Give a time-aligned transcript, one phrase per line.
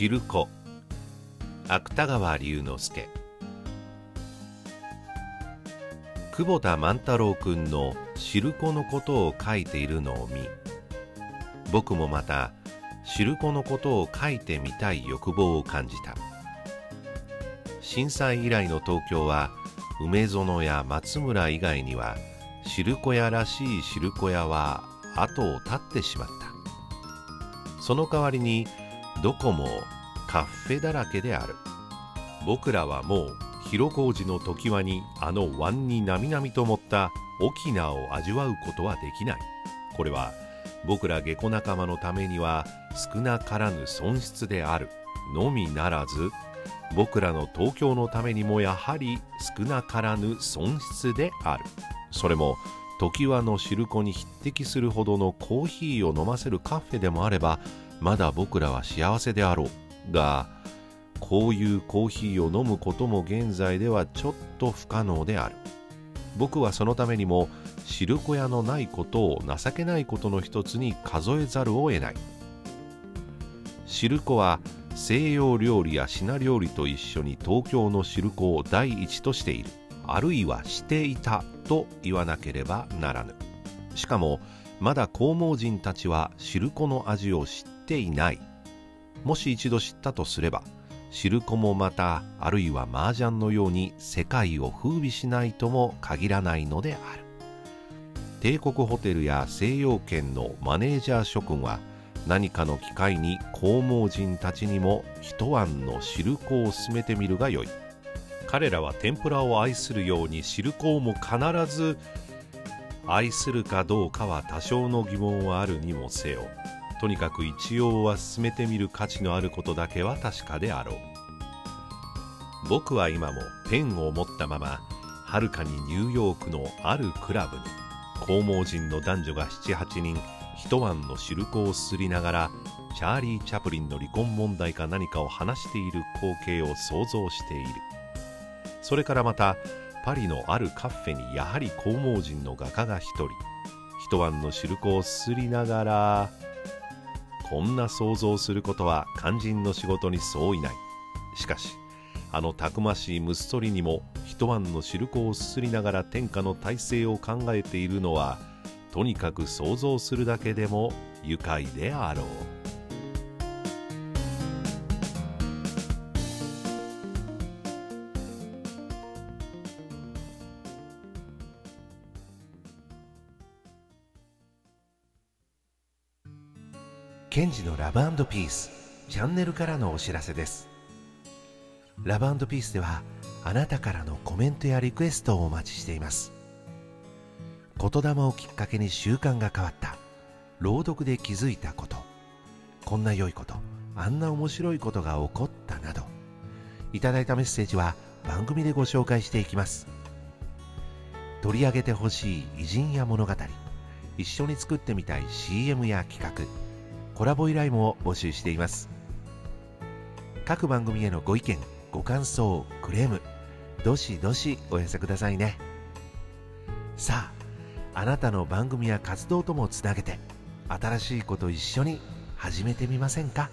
[0.00, 0.48] 汁粉
[1.68, 3.06] 芥川龍之介。
[6.32, 10.40] 久保田万太郎くんの汁粉のことを書いているのを見
[11.70, 12.54] 僕もまた
[13.04, 16.14] 汁粉のことを書いてみたい欲望を感じた。
[17.82, 19.50] 震災以来の東京は
[20.02, 22.16] 梅園や松村以外には
[22.64, 24.82] 汁粉屋らしい汁粉屋は
[25.14, 26.32] 後を絶ってしまった。
[27.82, 28.66] その代わりに
[29.22, 29.68] どこも
[30.28, 31.54] カフェだらけである。
[32.46, 33.36] 僕らはもう
[33.68, 37.10] 広小路の常盤にあの湾になみなみと持った
[37.40, 39.40] 沖縄を味わうことはできない。
[39.96, 40.32] これは
[40.86, 42.64] 僕ら下戸仲間のためには
[43.14, 44.88] 少なからぬ損失である
[45.34, 46.30] のみならず
[46.96, 49.20] 僕らの東京のためにもやはり
[49.56, 51.64] 少なからぬ損失である。
[52.10, 52.56] それも
[53.00, 57.58] 常盤の汁粉に匹敵するほどのコーヒーを飲ませるカフェでもあれば
[57.98, 60.12] まだ僕らは幸せであろう。
[60.12, 60.48] が
[61.18, 65.54] こういうコーヒーを飲むことも現在ではちょっと不可能である。
[66.36, 67.48] 僕はそのためにも
[67.86, 72.14] 汁粉屋のないことを情けないことの一つに数えざるを得ない。
[73.86, 74.60] 汁粉は
[74.94, 79.70] 西洋料理や品料理と一緒に東京の汁粉を第一としている。
[80.06, 83.34] あるいはしていたと言わなければならぬ。
[83.94, 84.40] しかも
[84.80, 88.40] まだ黄毛人たちは汁粉の味を知っていない。
[89.24, 90.62] もし一度知ったとすれば
[91.10, 97.24] 汁粉もまたあるいは麻雀のように世界を風靡しないとも限らないのである。
[98.40, 101.78] 帝国ホテルや西洋圏のマネージャー諸君は
[102.26, 107.68] 何かの機会に黄毛人たちにも一碗の汁粉を勧めてみるがよい。
[108.50, 111.96] 彼らは天ぷらを愛するように汁粉も必ず
[113.06, 116.42] 愛するかどうかは多少の疑問はあるにもせよ。
[117.00, 120.96] とにかく一応は進めてみる価値のあることだけは確かであろう。
[122.68, 123.40] 僕は今も
[123.70, 124.80] ペンを持ったまま
[125.24, 127.62] はるかにニューヨークのあるクラブに
[128.26, 130.20] 黄毛人の男女が78人
[130.56, 132.50] 一晩の汁粉をすすりながら
[132.96, 137.70] チャーリー・チャプリンの離婚問題か何かを話している光景を想像している。
[138.82, 139.56] それからまた
[140.04, 143.28] パリのあるカフェにやはり黄毛人の画家が一人。
[144.06, 146.30] 一晩の汁粉をすすりながら
[147.48, 150.72] こんな想像することは肝心の仕事に相違ない。
[151.36, 151.76] しかし
[152.32, 158.38] あのたくましいムッソリにも一晩の汁粉をすすりながら天下の体制を考えているのは
[158.90, 160.92] とにかく想像するだけでも
[161.22, 162.59] 愉快であろう。
[177.30, 178.72] ケンジのラブピース
[179.08, 180.68] チャンネルからのお知らせです。
[182.02, 183.02] ラブピースでは
[183.44, 186.32] あなたからのコメントやリクエストをお待ちしています。
[187.78, 189.96] 言霊をきっかけに習慣が変わった
[190.58, 191.98] 朗読で気づいたこと
[192.84, 193.54] こんな良いこと
[193.94, 196.02] あんな面白いことが起こったなど
[196.92, 197.94] いただいたメッセージは
[198.26, 199.86] 番組でご紹介していきます。
[201.42, 203.32] 取り上げてほしい偉人や物語
[204.18, 206.69] 一緒に作ってみたい CM や企画
[207.20, 208.88] コラボ依頼も募集しています。
[210.46, 211.58] 各番組へのご意見
[211.92, 213.20] ご感想クレーム
[213.84, 215.58] どしどしお寄せくださいね。
[216.96, 217.30] さ
[217.94, 220.18] ああなたの番組や活動ともつなげて
[220.70, 222.00] 新しいこと一緒に
[222.36, 223.50] 始めてみませんか？